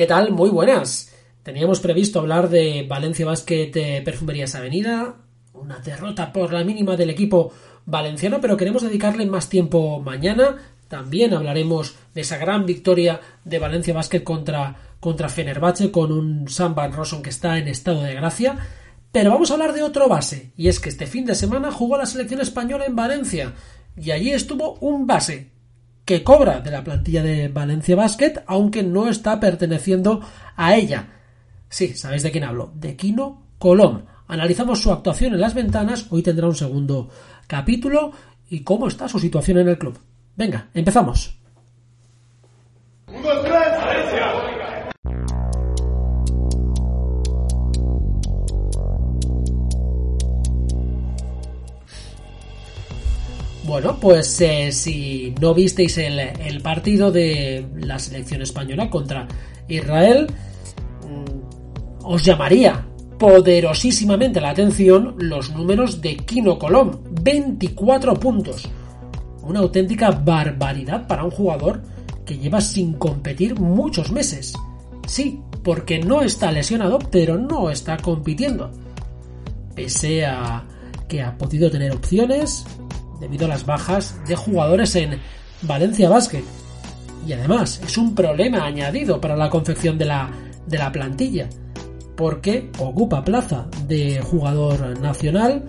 ¿Qué 0.00 0.06
tal? 0.06 0.32
Muy 0.32 0.48
buenas. 0.48 1.14
Teníamos 1.42 1.80
previsto 1.80 2.20
hablar 2.20 2.48
de 2.48 2.86
Valencia 2.88 3.26
Basket 3.26 3.70
eh, 3.74 4.00
Perfumerías 4.02 4.54
Avenida, 4.54 5.16
una 5.52 5.78
derrota 5.80 6.32
por 6.32 6.54
la 6.54 6.64
mínima 6.64 6.96
del 6.96 7.10
equipo 7.10 7.52
valenciano, 7.84 8.40
pero 8.40 8.56
queremos 8.56 8.82
dedicarle 8.82 9.26
más 9.26 9.50
tiempo 9.50 10.00
mañana. 10.00 10.56
También 10.88 11.34
hablaremos 11.34 11.96
de 12.14 12.22
esa 12.22 12.38
gran 12.38 12.64
victoria 12.64 13.20
de 13.44 13.58
Valencia 13.58 13.92
Basket 13.92 14.22
contra, 14.22 14.74
contra 15.00 15.28
Fenerbahce 15.28 15.90
con 15.90 16.12
un 16.12 16.48
Sam 16.48 16.74
Van 16.74 16.94
Rossum 16.94 17.20
que 17.20 17.28
está 17.28 17.58
en 17.58 17.68
estado 17.68 18.02
de 18.02 18.14
gracia. 18.14 18.56
Pero 19.12 19.30
vamos 19.30 19.50
a 19.50 19.52
hablar 19.52 19.74
de 19.74 19.82
otro 19.82 20.08
base, 20.08 20.52
y 20.56 20.68
es 20.68 20.80
que 20.80 20.88
este 20.88 21.06
fin 21.06 21.26
de 21.26 21.34
semana 21.34 21.72
jugó 21.72 21.98
la 21.98 22.06
selección 22.06 22.40
española 22.40 22.86
en 22.86 22.96
Valencia, 22.96 23.52
y 23.98 24.12
allí 24.12 24.30
estuvo 24.30 24.78
un 24.80 25.06
base, 25.06 25.50
que 26.10 26.24
cobra 26.24 26.58
de 26.58 26.72
la 26.72 26.82
plantilla 26.82 27.22
de 27.22 27.46
Valencia 27.46 27.94
Basket, 27.94 28.42
aunque 28.48 28.82
no 28.82 29.08
está 29.08 29.38
perteneciendo 29.38 30.20
a 30.56 30.74
ella. 30.74 31.06
Sí, 31.68 31.94
sabéis 31.94 32.24
de 32.24 32.32
quién 32.32 32.42
hablo, 32.42 32.72
de 32.74 32.96
Kino 32.96 33.42
Colom. 33.60 34.02
Analizamos 34.26 34.82
su 34.82 34.90
actuación 34.90 35.34
en 35.34 35.40
las 35.40 35.54
ventanas, 35.54 36.08
hoy 36.10 36.24
tendrá 36.24 36.48
un 36.48 36.56
segundo 36.56 37.10
capítulo 37.46 38.10
y 38.48 38.64
cómo 38.64 38.88
está 38.88 39.08
su 39.08 39.20
situación 39.20 39.58
en 39.58 39.68
el 39.68 39.78
club. 39.78 40.00
Venga, 40.34 40.66
empezamos. 40.74 41.38
Bueno, 53.64 53.98
pues 54.00 54.40
eh, 54.40 54.72
si 54.72 55.34
no 55.40 55.54
visteis 55.54 55.98
el, 55.98 56.60
partido 56.62 57.12
de 57.12 57.66
la 57.76 57.98
selección 57.98 58.42
española 58.42 58.88
contra 58.88 59.28
Israel, 59.68 60.26
mm, 61.06 62.04
os 62.04 62.24
llamaría 62.24 62.86
poderosísimamente 63.18 64.40
la 64.40 64.50
atención 64.50 65.14
los 65.18 65.54
números 65.54 66.00
de 66.00 66.16
Kino 66.16 66.58
Colom. 66.58 66.90
24 67.22 68.14
puntos. 68.14 68.66
Una 69.42 69.60
auténtica 69.60 70.10
barbaridad 70.10 71.06
para 71.06 71.24
un 71.24 71.30
jugador 71.30 71.82
que 72.24 72.38
lleva 72.38 72.62
sin 72.62 72.94
competir 72.94 73.60
muchos 73.60 74.10
meses. 74.10 74.54
Sí, 75.06 75.40
porque 75.62 75.98
no 75.98 76.22
está 76.22 76.50
lesionado, 76.50 76.98
pero 76.98 77.36
no 77.36 77.70
está 77.70 77.98
compitiendo. 77.98 78.70
Pese 79.74 80.24
a 80.24 80.64
que 81.08 81.20
ha 81.20 81.36
podido 81.36 81.70
tener 81.70 81.92
opciones, 81.92 82.64
debido 83.20 83.46
a 83.46 83.48
las 83.48 83.66
bajas 83.66 84.16
de 84.26 84.34
jugadores 84.36 84.96
en 84.96 85.20
Valencia 85.62 86.08
Basket. 86.08 86.44
Y 87.26 87.32
además 87.32 87.80
es 87.84 87.98
un 87.98 88.14
problema 88.14 88.64
añadido 88.64 89.20
para 89.20 89.36
la 89.36 89.50
confección 89.50 89.98
de 89.98 90.06
la, 90.06 90.30
de 90.66 90.78
la 90.78 90.90
plantilla, 90.90 91.48
porque 92.16 92.70
ocupa 92.78 93.24
plaza 93.24 93.66
de 93.86 94.20
jugador 94.22 94.98
nacional 95.00 95.64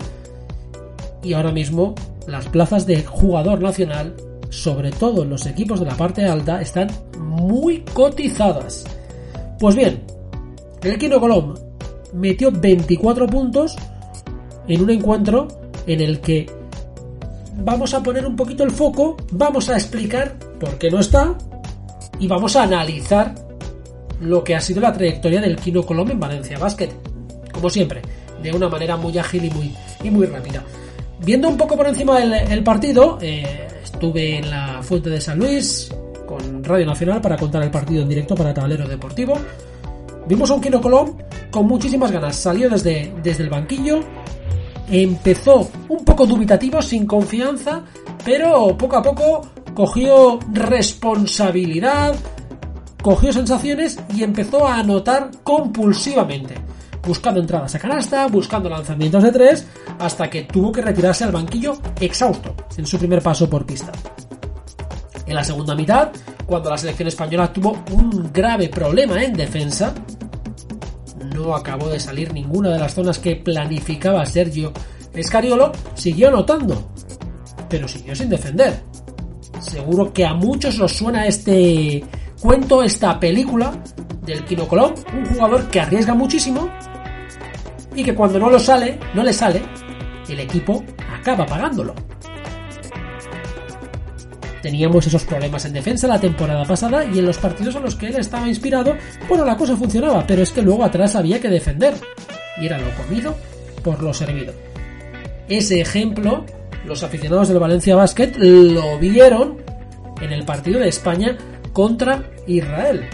y 1.23 1.33
ahora 1.33 1.51
mismo 1.51 1.93
las 2.27 2.47
plazas 2.47 2.85
de 2.85 3.03
jugador 3.03 3.61
nacional, 3.61 4.15
sobre 4.49 4.91
todo 4.91 5.23
en 5.23 5.29
los 5.29 5.45
equipos 5.45 5.79
de 5.79 5.85
la 5.85 5.95
parte 5.95 6.25
alta, 6.25 6.61
están 6.61 6.89
muy 7.19 7.81
cotizadas. 7.93 8.85
Pues 9.59 9.75
bien, 9.75 10.03
el 10.83 10.97
Kino 10.97 11.19
Colom 11.19 11.55
metió 12.13 12.51
24 12.51 13.27
puntos 13.27 13.75
en 14.67 14.81
un 14.81 14.89
encuentro 14.89 15.47
en 15.85 16.01
el 16.01 16.19
que 16.21 16.60
vamos 17.57 17.93
a 17.93 18.01
poner 18.01 18.25
un 18.25 18.35
poquito 18.35 18.63
el 18.63 18.71
foco, 18.71 19.17
vamos 19.31 19.69
a 19.69 19.75
explicar 19.75 20.37
por 20.59 20.77
qué 20.77 20.89
no 20.89 20.99
está 20.99 21.35
y 22.19 22.27
vamos 22.27 22.55
a 22.55 22.63
analizar 22.63 23.33
lo 24.21 24.43
que 24.43 24.55
ha 24.55 24.61
sido 24.61 24.81
la 24.81 24.93
trayectoria 24.93 25.41
del 25.41 25.55
Kino 25.55 25.83
Colom 25.83 26.11
en 26.11 26.19
Valencia 26.19 26.59
Basket. 26.59 26.89
Como 27.51 27.69
siempre, 27.69 28.01
de 28.41 28.51
una 28.51 28.69
manera 28.69 28.95
muy 28.97 29.17
ágil 29.17 29.45
y 29.45 29.49
muy, 29.49 29.75
y 30.03 30.09
muy 30.09 30.27
rápida. 30.27 30.63
Viendo 31.19 31.49
un 31.49 31.57
poco 31.57 31.75
por 31.75 31.87
encima 31.87 32.19
del 32.19 32.63
partido, 32.63 33.17
eh, 33.21 33.67
estuve 33.83 34.37
en 34.37 34.49
la 34.49 34.81
Fuente 34.81 35.09
de 35.09 35.21
San 35.21 35.37
Luis 35.37 35.93
con 36.27 36.63
Radio 36.63 36.85
Nacional 36.85 37.21
para 37.21 37.37
contar 37.37 37.61
el 37.63 37.69
partido 37.69 38.03
en 38.03 38.09
directo 38.09 38.35
para 38.35 38.53
Tablero 38.53 38.87
Deportivo. 38.87 39.37
Vimos 40.27 40.49
a 40.49 40.53
un 40.55 40.61
Kino 40.61 40.81
Colom 40.81 41.17
con 41.51 41.67
muchísimas 41.67 42.11
ganas. 42.11 42.35
Salió 42.35 42.69
desde, 42.69 43.13
desde 43.21 43.43
el 43.43 43.49
banquillo, 43.49 43.99
empezó 44.91 45.69
un 45.87 46.03
poco 46.03 46.25
dubitativo, 46.25 46.81
sin 46.81 47.05
confianza, 47.05 47.81
pero 48.25 48.77
poco 48.77 48.97
a 48.97 49.01
poco 49.01 49.41
cogió 49.73 50.37
responsabilidad, 50.51 52.13
cogió 53.01 53.31
sensaciones 53.31 53.97
y 54.13 54.23
empezó 54.23 54.67
a 54.67 54.79
anotar 54.79 55.31
compulsivamente, 55.43 56.55
buscando 57.07 57.39
entradas 57.39 57.73
a 57.75 57.79
canasta, 57.79 58.27
buscando 58.27 58.69
lanzamientos 58.69 59.23
de 59.23 59.31
tres, 59.31 59.65
hasta 59.97 60.29
que 60.29 60.43
tuvo 60.43 60.71
que 60.71 60.81
retirarse 60.81 61.23
al 61.23 61.31
banquillo 61.31 61.77
exhausto 61.99 62.53
en 62.77 62.85
su 62.85 62.97
primer 62.97 63.21
paso 63.21 63.49
por 63.49 63.65
pista. 63.65 63.91
En 65.25 65.35
la 65.35 65.43
segunda 65.43 65.73
mitad, 65.73 66.09
cuando 66.45 66.69
la 66.69 66.77
selección 66.77 67.07
española 67.07 67.53
tuvo 67.53 67.81
un 67.91 68.29
grave 68.33 68.67
problema 68.67 69.23
en 69.23 69.33
defensa, 69.33 69.93
no 71.41 71.55
acabó 71.55 71.89
de 71.89 71.99
salir 71.99 72.33
ninguna 72.33 72.69
de 72.69 72.79
las 72.79 72.93
zonas 72.93 73.19
que 73.19 73.35
planificaba 73.35 74.25
Sergio 74.25 74.71
Escariolo, 75.13 75.71
siguió 75.93 76.29
anotando, 76.29 76.91
pero 77.69 77.87
siguió 77.87 78.15
sin 78.15 78.29
defender. 78.29 78.81
Seguro 79.59 80.11
que 80.11 80.25
a 80.25 80.33
muchos 80.33 80.79
os 80.79 80.91
suena 80.91 81.27
este 81.27 82.03
cuento, 82.41 82.81
esta 82.81 83.19
película 83.19 83.71
del 84.25 84.43
Kino 84.45 84.67
Colón, 84.67 84.93
un 85.13 85.25
jugador 85.25 85.67
que 85.69 85.79
arriesga 85.79 86.13
muchísimo 86.13 86.69
y 87.95 88.03
que 88.03 88.15
cuando 88.15 88.39
no 88.39 88.49
lo 88.49 88.59
sale, 88.59 88.99
no 89.13 89.23
le 89.23 89.33
sale, 89.33 89.61
el 90.29 90.39
equipo 90.39 90.83
acaba 91.13 91.45
pagándolo. 91.45 91.93
Teníamos 94.61 95.07
esos 95.07 95.25
problemas 95.25 95.65
en 95.65 95.73
defensa 95.73 96.07
la 96.07 96.19
temporada 96.19 96.63
pasada 96.65 97.03
y 97.03 97.17
en 97.17 97.25
los 97.25 97.37
partidos 97.39 97.75
en 97.75 97.83
los 97.83 97.95
que 97.95 98.07
él 98.07 98.15
estaba 98.17 98.47
inspirado, 98.47 98.95
bueno, 99.27 99.43
la 99.43 99.57
cosa 99.57 99.75
funcionaba, 99.75 100.25
pero 100.27 100.43
es 100.43 100.51
que 100.51 100.61
luego 100.61 100.83
atrás 100.83 101.15
había 101.15 101.41
que 101.41 101.49
defender. 101.49 101.95
Y 102.59 102.67
era 102.67 102.77
lo 102.77 102.89
comido 102.91 103.35
por 103.83 104.03
lo 104.03 104.13
servido. 104.13 104.53
Ese 105.49 105.81
ejemplo, 105.81 106.45
los 106.85 107.01
aficionados 107.01 107.49
del 107.49 107.59
Valencia 107.59 107.95
Basket 107.95 108.33
lo 108.37 108.99
vieron 108.99 109.57
en 110.21 110.31
el 110.31 110.45
partido 110.45 110.79
de 110.79 110.89
España 110.89 111.37
contra 111.73 112.23
Israel. 112.45 113.07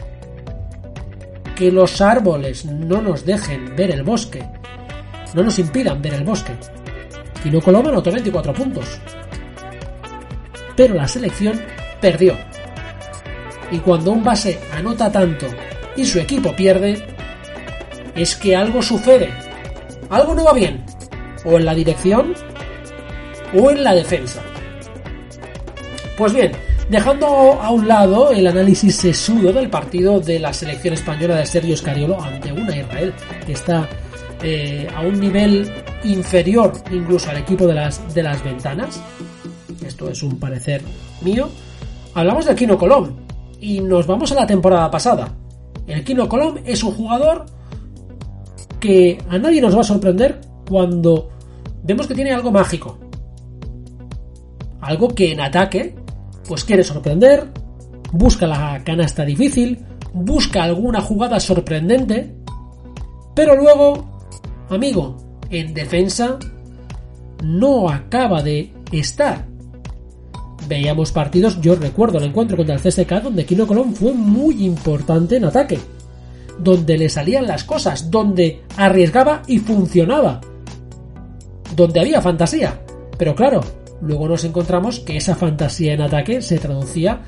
Que 1.55 1.71
los 1.71 2.01
árboles 2.01 2.65
no 2.65 3.01
nos 3.01 3.25
dejen 3.25 3.73
ver 3.75 3.91
el 3.91 4.03
bosque, 4.03 4.43
no 5.33 5.43
nos 5.43 5.57
impidan 5.59 6.01
ver 6.01 6.15
el 6.15 6.25
bosque. 6.25 6.51
Y 7.45 7.49
no 7.49 7.61
Coloma 7.61 7.89
anotó 7.89 8.11
24 8.11 8.53
puntos 8.53 8.99
pero 10.77 10.93
la 10.93 11.07
selección 11.07 11.59
perdió. 11.99 12.37
Y 13.71 13.79
cuando 13.79 14.11
un 14.11 14.23
base 14.23 14.57
anota 14.71 15.11
tanto 15.11 15.47
y 15.97 16.05
su 16.05 16.19
equipo 16.19 16.55
pierde, 16.55 17.05
es 18.15 18.35
que 18.35 18.55
algo 18.55 18.81
sucede. 18.81 19.29
Algo 20.09 20.33
no 20.33 20.45
va 20.45 20.53
bien. 20.53 20.85
O 21.43 21.57
en 21.57 21.65
la 21.65 21.73
dirección 21.73 22.33
o 23.53 23.71
en 23.71 23.83
la 23.83 23.93
defensa. 23.93 24.41
Pues 26.17 26.33
bien, 26.33 26.51
dejando 26.89 27.27
a 27.27 27.71
un 27.71 27.87
lado 27.87 28.31
el 28.31 28.47
análisis 28.47 28.95
sesudo 28.95 29.51
del 29.51 29.69
partido 29.69 30.19
de 30.19 30.39
la 30.39 30.53
selección 30.53 30.93
española 30.93 31.37
de 31.37 31.45
Sergio 31.45 31.75
Scariolo 31.75 32.21
ante 32.21 32.51
una 32.51 32.75
Israel 32.75 33.13
que 33.45 33.53
está 33.53 33.87
eh, 34.41 34.87
a 34.95 35.01
un 35.01 35.19
nivel 35.19 35.71
inferior 36.03 36.73
incluso 36.91 37.29
al 37.29 37.37
equipo 37.37 37.67
de 37.67 37.73
las, 37.73 38.13
de 38.13 38.23
las 38.23 38.43
ventanas, 38.43 39.01
esto 39.97 40.11
es 40.11 40.21
un 40.21 40.37
parecer 40.37 40.83
mío, 41.23 41.49
hablamos 42.13 42.45
del 42.45 42.55
Kino 42.55 42.77
Colom 42.77 43.15
y 43.59 43.79
nos 43.79 44.05
vamos 44.05 44.31
a 44.31 44.35
la 44.35 44.45
temporada 44.45 44.91
pasada. 44.91 45.33
El 45.87 46.03
Kino 46.03 46.29
Colom 46.29 46.57
es 46.65 46.83
un 46.83 46.91
jugador 46.91 47.47
que 48.79 49.17
a 49.27 49.39
nadie 49.39 49.59
nos 49.59 49.75
va 49.75 49.81
a 49.81 49.83
sorprender 49.83 50.39
cuando 50.69 51.31
vemos 51.81 52.05
que 52.05 52.13
tiene 52.13 52.31
algo 52.31 52.51
mágico. 52.51 52.99
Algo 54.81 55.07
que 55.07 55.31
en 55.31 55.41
ataque 55.41 55.95
pues 56.47 56.63
quiere 56.63 56.83
sorprender, 56.83 57.47
busca 58.11 58.45
la 58.45 58.83
canasta 58.83 59.25
difícil, 59.25 59.83
busca 60.13 60.61
alguna 60.63 61.01
jugada 61.01 61.39
sorprendente, 61.39 62.35
pero 63.33 63.55
luego, 63.55 64.21
amigo, 64.69 65.17
en 65.49 65.73
defensa 65.73 66.37
no 67.43 67.89
acaba 67.89 68.43
de 68.43 68.71
estar. 68.91 69.56
Veíamos 70.67 71.11
partidos, 71.11 71.61
yo 71.61 71.75
recuerdo 71.75 72.17
el 72.17 72.25
encuentro 72.25 72.57
contra 72.57 72.75
el 72.75 72.81
CSK 72.81 73.23
donde 73.23 73.45
Kino 73.45 73.65
Colón 73.65 73.93
fue 73.93 74.13
muy 74.13 74.65
importante 74.65 75.37
en 75.37 75.45
ataque, 75.45 75.79
donde 76.59 76.97
le 76.97 77.09
salían 77.09 77.47
las 77.47 77.63
cosas, 77.63 78.11
donde 78.11 78.63
arriesgaba 78.75 79.43
y 79.47 79.59
funcionaba, 79.59 80.41
donde 81.75 81.99
había 82.01 82.21
fantasía. 82.21 82.81
Pero 83.17 83.33
claro, 83.33 83.61
luego 84.01 84.27
nos 84.27 84.43
encontramos 84.43 84.99
que 84.99 85.15
esa 85.15 85.35
fantasía 85.35 85.93
en 85.93 86.01
ataque 86.01 86.41
se 86.41 86.57
traducía 86.57 87.21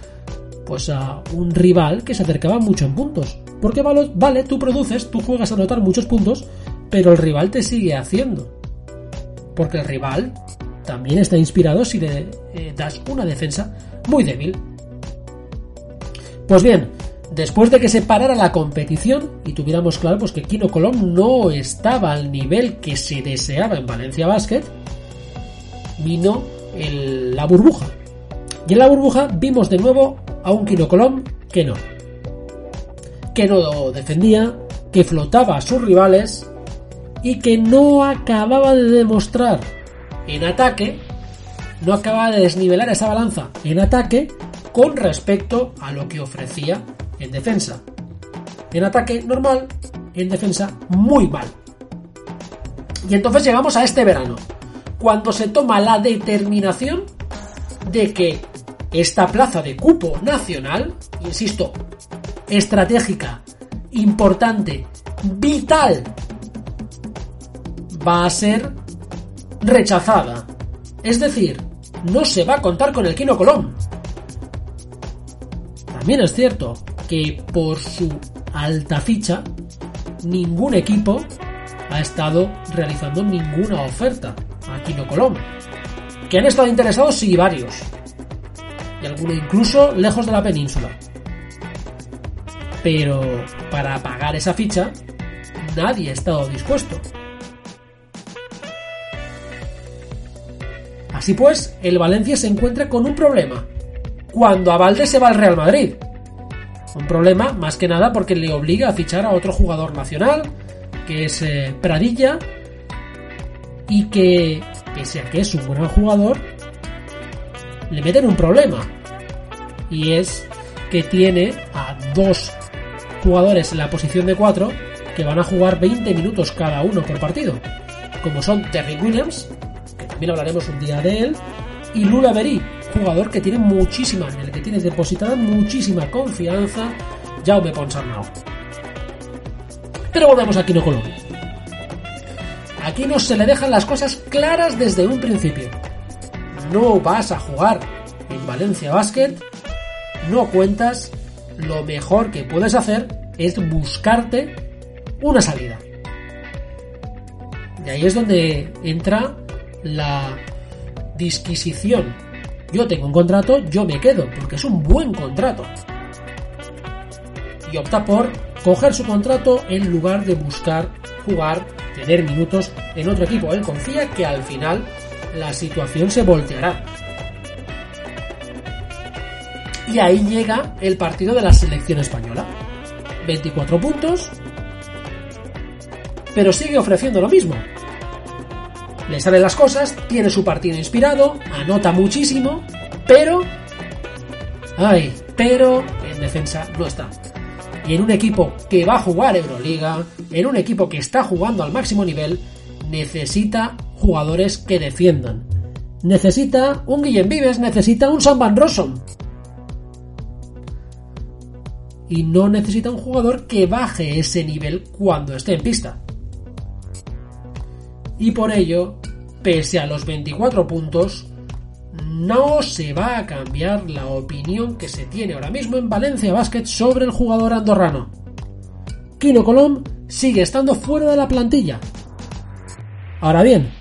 pues 0.66 0.90
a 0.90 1.24
un 1.34 1.52
rival 1.52 2.04
que 2.04 2.14
se 2.14 2.24
acercaba 2.24 2.60
mucho 2.60 2.86
en 2.86 2.94
puntos. 2.94 3.40
Porque 3.62 3.82
vale, 3.82 4.12
vale, 4.14 4.44
tú 4.44 4.60
produces, 4.60 5.10
tú 5.10 5.22
juegas 5.22 5.52
a 5.52 5.56
anotar 5.56 5.82
muchos 5.82 6.06
puntos, 6.06 6.46
pero 6.90 7.12
el 7.12 7.18
rival 7.18 7.50
te 7.50 7.64
sigue 7.64 7.96
haciendo. 7.96 8.62
Porque 9.56 9.80
el 9.80 9.86
rival 9.86 10.34
también 10.90 11.20
está 11.20 11.38
inspirado 11.38 11.86
si 11.86 12.00
le 12.00 12.26
eh, 12.56 12.74
das 12.76 13.00
una 13.12 13.24
defensa 13.24 13.72
muy 14.08 14.24
débil. 14.24 14.58
Pues 16.48 16.64
bien, 16.64 16.90
después 17.36 17.70
de 17.70 17.80
que 17.80 17.88
se 17.88 18.02
parara 18.02 18.34
la 18.34 18.52
competición 18.52 19.30
y 19.46 19.54
tuviéramos 19.54 20.00
claro 20.00 20.18
pues 20.18 20.32
que 20.32 20.42
Kino 20.42 20.68
Colón 20.68 21.14
no 21.14 21.52
estaba 21.52 22.14
al 22.14 22.32
nivel 22.32 22.78
que 22.78 22.98
se 22.98 23.22
deseaba 23.22 23.78
en 23.78 23.86
Valencia 23.86 24.26
Basket, 24.26 24.64
vino 26.00 26.42
la 26.76 27.46
burbuja. 27.46 27.86
Y 28.68 28.74
en 28.74 28.80
la 28.80 28.88
burbuja 28.88 29.28
vimos 29.28 29.70
de 29.70 29.78
nuevo 29.78 30.18
a 30.44 30.52
un 30.52 30.66
Kino 30.66 30.88
Colón 30.88 31.24
que 31.52 31.66
no. 31.66 31.76
Que 33.36 33.46
no 33.46 33.92
defendía, 33.92 34.56
que 34.92 35.04
flotaba 35.04 35.58
a 35.58 35.62
sus 35.62 35.84
rivales 35.84 36.50
y 37.22 37.38
que 37.38 37.60
no 37.60 38.04
acababa 38.04 38.74
de 38.74 38.90
demostrar 38.90 39.60
en 40.30 40.44
ataque, 40.44 41.00
no 41.82 41.94
acababa 41.94 42.32
de 42.32 42.42
desnivelar 42.42 42.90
esa 42.90 43.08
balanza 43.08 43.50
en 43.64 43.80
ataque 43.80 44.28
con 44.72 44.96
respecto 44.96 45.74
a 45.82 45.92
lo 45.92 46.08
que 46.08 46.20
ofrecía 46.20 46.82
en 47.20 47.32
defensa. 47.32 47.82
En 48.72 48.84
ataque 48.84 49.24
normal, 49.24 49.68
en 50.14 50.30
defensa 50.30 50.72
muy 50.90 51.28
mal. 51.28 51.48
Y 53.10 53.16
entonces 53.16 53.44
llegamos 53.44 53.76
a 53.76 53.84
este 53.84 54.06
verano, 54.06 54.36
cuando 55.00 55.32
se 55.32 55.48
toma 55.48 55.80
la 55.80 55.98
determinación 55.98 57.06
de 57.92 58.14
que 58.14 58.40
esta 58.92 59.28
plaza 59.28 59.62
de 59.62 59.76
cupo 59.76 60.20
nacional, 60.22 60.94
insisto, 61.22 61.74
estratégica, 62.48 63.42
importante, 63.92 64.86
vital, 65.24 66.04
va 68.08 68.26
a 68.26 68.30
ser 68.30 68.72
rechazada. 69.62 70.46
Es 71.04 71.20
decir, 71.20 71.62
no 72.12 72.26
se 72.26 72.44
va 72.44 72.56
a 72.56 72.62
contar 72.62 72.94
con 72.94 73.06
el 73.06 73.16
Kino 73.16 73.38
Colón. 73.38 73.74
También 75.86 76.22
es 76.22 76.34
cierto 76.34 76.74
que 77.08 77.44
por 77.52 77.78
su 77.80 78.10
alta 78.54 79.00
ficha, 79.00 79.44
ningún 80.24 80.74
equipo 80.74 81.20
ha 81.90 82.00
estado 82.00 82.50
realizando 82.74 83.24
ninguna 83.24 83.82
oferta 83.82 84.36
a 84.72 84.84
Kino 84.84 85.08
Colón. 85.08 85.36
Que 86.30 86.40
han 86.40 86.46
estado 86.46 86.68
interesados 86.68 87.16
sí 87.16 87.36
varios. 87.36 87.74
Y 89.02 89.06
algunos 89.06 89.38
incluso 89.38 89.92
lejos 89.94 90.26
de 90.26 90.32
la 90.32 90.44
península. 90.44 90.90
Pero 92.84 93.22
para 93.72 94.02
pagar 94.02 94.36
esa 94.36 94.54
ficha, 94.54 94.92
nadie 95.76 96.10
ha 96.10 96.14
estado 96.14 96.48
dispuesto. 96.48 97.00
Así 101.14 101.34
pues, 101.34 101.76
el 101.82 101.98
Valencia 101.98 102.38
se 102.38 102.48
encuentra 102.48 102.88
con 102.88 103.06
un 103.06 103.16
problema. 103.16 103.66
Cuando 104.32 104.72
a 104.72 104.78
Valdés 104.78 105.10
se 105.10 105.20
va 105.20 105.30
al 105.30 105.36
Real 105.36 105.58
Madrid. 105.58 105.94
Un 106.96 107.08
problema 107.08 107.54
más 107.54 107.78
que 107.78 107.88
nada 107.88 108.12
porque 108.12 108.36
le 108.36 108.52
obliga 108.52 108.90
a 108.90 108.94
fichar 108.94 109.26
a 109.26 109.32
otro 109.32 109.52
jugador 109.52 109.96
nacional, 109.96 110.44
que 111.08 111.26
es 111.26 111.42
eh, 111.42 111.74
Pradilla, 111.82 112.38
y 113.88 114.06
que, 114.06 114.62
pese 114.94 115.20
a 115.20 115.30
que 115.30 115.42
es 115.42 115.54
un 115.56 115.68
gran 115.68 115.88
jugador, 115.88 116.38
le 117.92 118.02
meten 118.02 118.28
un 118.28 118.36
problema. 118.36 118.88
Y 119.90 120.14
es 120.14 120.48
que 120.92 121.04
tiene 121.04 121.54
a 121.74 121.98
dos 122.14 122.52
jugadores 123.24 123.72
en 123.72 123.80
la 123.80 123.90
posición 123.90 124.26
de 124.26 124.36
cuatro 124.36 124.72
que 125.16 125.24
van 125.24 125.40
a 125.40 125.44
jugar 125.44 125.80
20 125.80 126.14
minutos 126.14 126.52
cada 126.52 126.82
uno 126.82 127.02
por 127.02 127.20
partido. 127.20 127.60
Como 128.24 128.42
son 128.42 128.70
Terry 128.72 128.96
Williams, 128.96 129.50
también 130.20 130.32
hablaremos 130.32 130.68
un 130.68 130.80
día 130.80 131.00
de 131.00 131.18
él. 131.18 131.36
Y 131.94 132.04
Lula 132.04 132.34
Berí, 132.34 132.62
jugador 132.94 133.30
que 133.30 133.40
tiene 133.40 133.58
muchísima, 133.58 134.28
en 134.28 134.40
el 134.42 134.52
que 134.52 134.60
tiene 134.60 134.78
depositada 134.78 135.34
muchísima 135.34 136.12
confianza, 136.12 136.90
Jaume 137.46 137.72
Ponsarnau. 137.72 138.24
Pero 140.12 140.28
volvemos 140.28 140.58
a 140.58 140.66
Quino 140.66 140.84
Colón. 140.84 141.04
Aquí 142.84 143.06
no 143.06 143.18
se 143.18 143.38
le 143.38 143.46
dejan 143.46 143.72
las 143.72 143.86
cosas 143.86 144.18
claras 144.28 144.78
desde 144.78 145.08
un 145.08 145.22
principio. 145.22 145.70
No 146.74 147.00
vas 147.00 147.32
a 147.32 147.40
jugar 147.40 147.80
en 148.30 148.46
Valencia 148.46 148.94
Basket, 148.94 149.36
no 150.30 150.48
cuentas, 150.48 151.12
lo 151.56 151.82
mejor 151.86 152.30
que 152.30 152.44
puedes 152.44 152.76
hacer 152.76 153.08
es 153.38 153.56
buscarte 153.70 154.54
una 155.22 155.42
salida. 155.42 155.80
Y 157.86 157.90
ahí 157.90 158.06
es 158.06 158.14
donde 158.14 158.74
entra 158.84 159.38
la 159.84 160.38
disquisición. 161.16 162.16
Yo 162.72 162.88
tengo 162.88 163.08
un 163.08 163.14
contrato, 163.14 163.60
yo 163.70 163.86
me 163.86 164.00
quedo, 164.00 164.28
porque 164.40 164.56
es 164.56 164.64
un 164.64 164.84
buen 164.84 165.14
contrato. 165.14 165.64
Y 167.72 167.78
opta 167.78 168.04
por 168.04 168.30
coger 168.64 168.94
su 168.94 169.06
contrato 169.06 169.64
en 169.70 169.90
lugar 169.90 170.26
de 170.26 170.36
buscar 170.36 170.90
jugar, 171.26 171.66
tener 171.96 172.24
minutos 172.24 172.72
en 172.96 173.10
otro 173.10 173.26
equipo. 173.26 173.54
Él 173.54 173.62
confía 173.62 174.10
que 174.12 174.26
al 174.26 174.44
final 174.44 174.84
la 175.36 175.54
situación 175.54 176.10
se 176.10 176.24
volteará. 176.24 176.84
Y 179.92 179.98
ahí 180.00 180.20
llega 180.26 180.76
el 180.82 180.98
partido 180.98 181.34
de 181.34 181.42
la 181.42 181.54
selección 181.54 182.00
española. 182.00 182.46
24 183.26 183.80
puntos, 183.80 184.32
pero 186.34 186.52
sigue 186.54 186.78
ofreciendo 186.78 187.22
lo 187.22 187.30
mismo 187.30 187.56
le 189.10 189.20
salen 189.20 189.42
las 189.42 189.56
cosas, 189.56 189.96
tiene 190.08 190.30
su 190.30 190.44
partido 190.44 190.78
inspirado, 190.78 191.36
anota 191.52 191.92
muchísimo, 191.92 192.62
pero... 193.08 193.42
Ay, 194.78 195.14
pero 195.36 195.84
en 196.10 196.22
defensa 196.22 196.68
no 196.78 196.86
está. 196.86 197.10
Y 197.88 197.96
en 197.96 198.04
un 198.04 198.12
equipo 198.12 198.54
que 198.70 198.86
va 198.86 198.98
a 198.98 199.02
jugar 199.02 199.36
Euroliga, 199.36 200.06
en 200.32 200.46
un 200.46 200.56
equipo 200.56 200.88
que 200.88 200.98
está 200.98 201.24
jugando 201.24 201.64
al 201.64 201.72
máximo 201.72 202.06
nivel, 202.06 202.40
necesita 202.90 203.76
jugadores 203.96 204.60
que 204.60 204.80
defiendan. 204.80 205.44
Necesita 206.04 206.84
un 206.86 207.02
Guillem 207.02 207.28
Vives, 207.28 207.60
necesita 207.60 208.10
un 208.10 208.22
Sam 208.22 208.38
Van 208.38 208.56
Rossum. 208.56 208.94
Y 212.08 212.24
no 212.24 212.48
necesita 212.48 212.92
un 212.92 212.98
jugador 212.98 213.48
que 213.48 213.66
baje 213.66 214.20
ese 214.20 214.44
nivel 214.44 214.84
cuando 214.92 215.36
esté 215.36 215.56
en 215.56 215.62
pista 215.62 216.00
y 218.20 218.32
por 218.32 218.52
ello, 218.52 218.99
pese 219.42 219.80
a 219.80 219.86
los 219.86 220.06
24 220.06 220.68
puntos, 220.68 221.28
no 222.06 222.62
se 222.62 222.94
va 222.94 223.18
a 223.18 223.26
cambiar 223.26 223.90
la 223.90 224.08
opinión 224.08 224.78
que 224.78 224.88
se 224.88 225.06
tiene 225.06 225.34
ahora 225.34 225.52
mismo 225.52 225.78
en 225.78 225.90
Valencia 225.90 226.34
Basket 226.34 226.66
sobre 226.66 227.06
el 227.06 227.12
jugador 227.12 227.54
andorrano. 227.54 228.10
Kino 229.20 229.44
Colom 229.44 229.84
sigue 230.08 230.42
estando 230.42 230.76
fuera 230.76 231.12
de 231.12 231.18
la 231.18 231.28
plantilla. 231.28 231.80
Ahora 233.22 233.44
bien, 233.44 233.72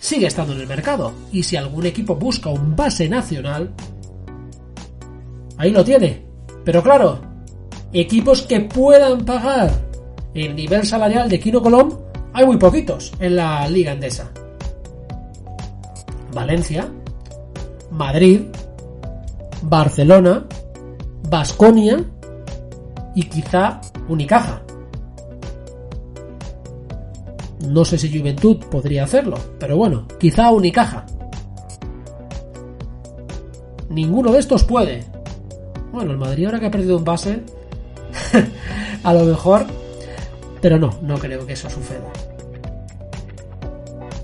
sigue 0.00 0.26
estando 0.26 0.52
en 0.52 0.60
el 0.60 0.66
mercado 0.66 1.12
y 1.32 1.42
si 1.42 1.56
algún 1.56 1.86
equipo 1.86 2.16
busca 2.16 2.50
un 2.50 2.76
base 2.76 3.08
nacional, 3.08 3.74
ahí 5.56 5.70
lo 5.70 5.84
tiene. 5.84 6.26
Pero 6.64 6.82
claro, 6.82 7.20
equipos 7.92 8.42
que 8.42 8.60
puedan 8.60 9.24
pagar 9.24 9.70
el 10.34 10.54
nivel 10.54 10.86
salarial 10.86 11.28
de 11.28 11.40
Kino 11.40 11.62
Colom 11.62 11.90
hay 12.34 12.44
muy 12.44 12.58
poquitos 12.58 13.12
en 13.18 13.36
la 13.36 13.66
liga 13.68 13.92
andesa. 13.92 14.30
Valencia, 16.36 16.86
Madrid, 17.90 18.42
Barcelona, 19.62 20.44
Basconia 21.30 22.04
y 23.14 23.22
quizá 23.22 23.80
Unicaja. 24.06 24.62
No 27.66 27.86
sé 27.86 27.96
si 27.96 28.16
Juventud 28.16 28.58
podría 28.70 29.04
hacerlo, 29.04 29.38
pero 29.58 29.78
bueno, 29.78 30.06
quizá 30.20 30.50
Unicaja. 30.50 31.06
Ninguno 33.88 34.30
de 34.30 34.40
estos 34.40 34.62
puede. 34.62 35.04
Bueno, 35.90 36.10
el 36.12 36.18
Madrid 36.18 36.44
ahora 36.44 36.60
que 36.60 36.66
ha 36.66 36.70
perdido 36.70 36.98
un 36.98 37.04
base, 37.04 37.42
a 39.02 39.14
lo 39.14 39.24
mejor, 39.24 39.64
pero 40.60 40.78
no, 40.78 40.90
no 41.00 41.16
creo 41.16 41.46
que 41.46 41.54
eso 41.54 41.70
suceda. 41.70 42.12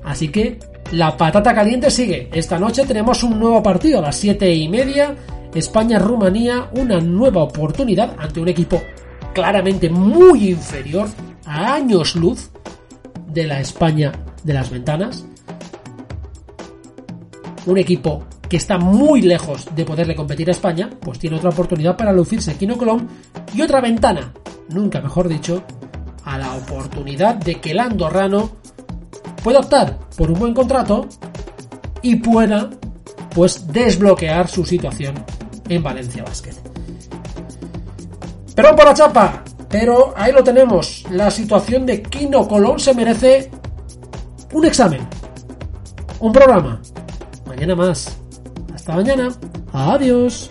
Así 0.04 0.28
que 0.28 0.59
la 0.93 1.17
patata 1.17 1.55
caliente 1.55 1.91
sigue. 1.91 2.29
Esta 2.33 2.59
noche 2.59 2.85
tenemos 2.85 3.23
un 3.25 3.39
nuevo 3.39 3.63
partido 3.63 3.99
a 3.99 4.03
las 4.03 4.17
7 4.17 4.55
y 4.55 4.69
media. 4.69 5.17
España-Rumanía, 5.55 6.71
una 6.77 7.01
nueva 7.01 7.43
oportunidad 7.43 8.15
ante 8.19 8.41
un 8.41 8.49
equipo 8.49 8.83
claramente 9.33 9.89
muy 9.89 10.51
inferior 10.51 11.09
a 11.47 11.75
años 11.75 12.15
luz 12.15 12.51
de 13.27 13.47
la 13.47 13.61
España 13.61 14.13
de 14.45 14.53
las 14.53 14.71
ventanas. 14.71 15.25
Un 17.65 17.79
equipo 17.79 18.25
que 18.49 18.59
está 18.59 18.77
muy 18.77 19.23
lejos 19.23 19.75
de 19.75 19.87
poderle 19.87 20.15
competir 20.15 20.49
a 20.49 20.53
España, 20.53 20.91
pues 21.01 21.19
tiene 21.19 21.37
otra 21.37 21.51
oportunidad 21.51 21.97
para 21.97 22.13
lucirse 22.13 22.57
Kino 22.57 22.77
Colón 22.77 23.09
y 23.55 23.63
otra 23.63 23.81
ventana, 23.81 24.35
nunca 24.69 25.01
mejor 25.01 25.29
dicho, 25.29 25.65
a 26.25 26.37
la 26.37 26.55
oportunidad 26.55 27.37
de 27.37 27.61
que 27.61 27.71
el 27.71 27.81
andorrano 27.81 28.51
pueda 29.43 29.61
optar 29.61 30.02
por 30.16 30.31
un 30.31 30.38
buen 30.38 30.54
contrato 30.54 31.07
y 32.02 32.16
pueda 32.16 32.71
pues 33.35 33.66
desbloquear 33.73 34.49
su 34.49 34.64
situación 34.64 35.14
en 35.69 35.83
Valencia 35.83 36.23
Basket. 36.23 36.54
Pero 38.54 38.76
por 38.76 38.85
la 38.85 38.95
chapa, 38.95 39.42
pero 39.69 40.12
ahí 40.16 40.33
lo 40.33 40.45
tenemos, 40.45 41.04
la 41.11 41.31
situación 41.31 41.87
de 41.87 42.02
Kino 42.02 42.47
Colón 42.47 42.78
se 42.78 42.92
merece 42.95 43.50
un 44.52 44.66
examen, 44.66 45.00
un 46.21 46.33
programa. 46.33 46.81
Mañana 47.47 47.75
más. 47.75 48.19
Hasta 48.75 48.95
mañana. 48.95 49.31
Adiós. 49.73 50.50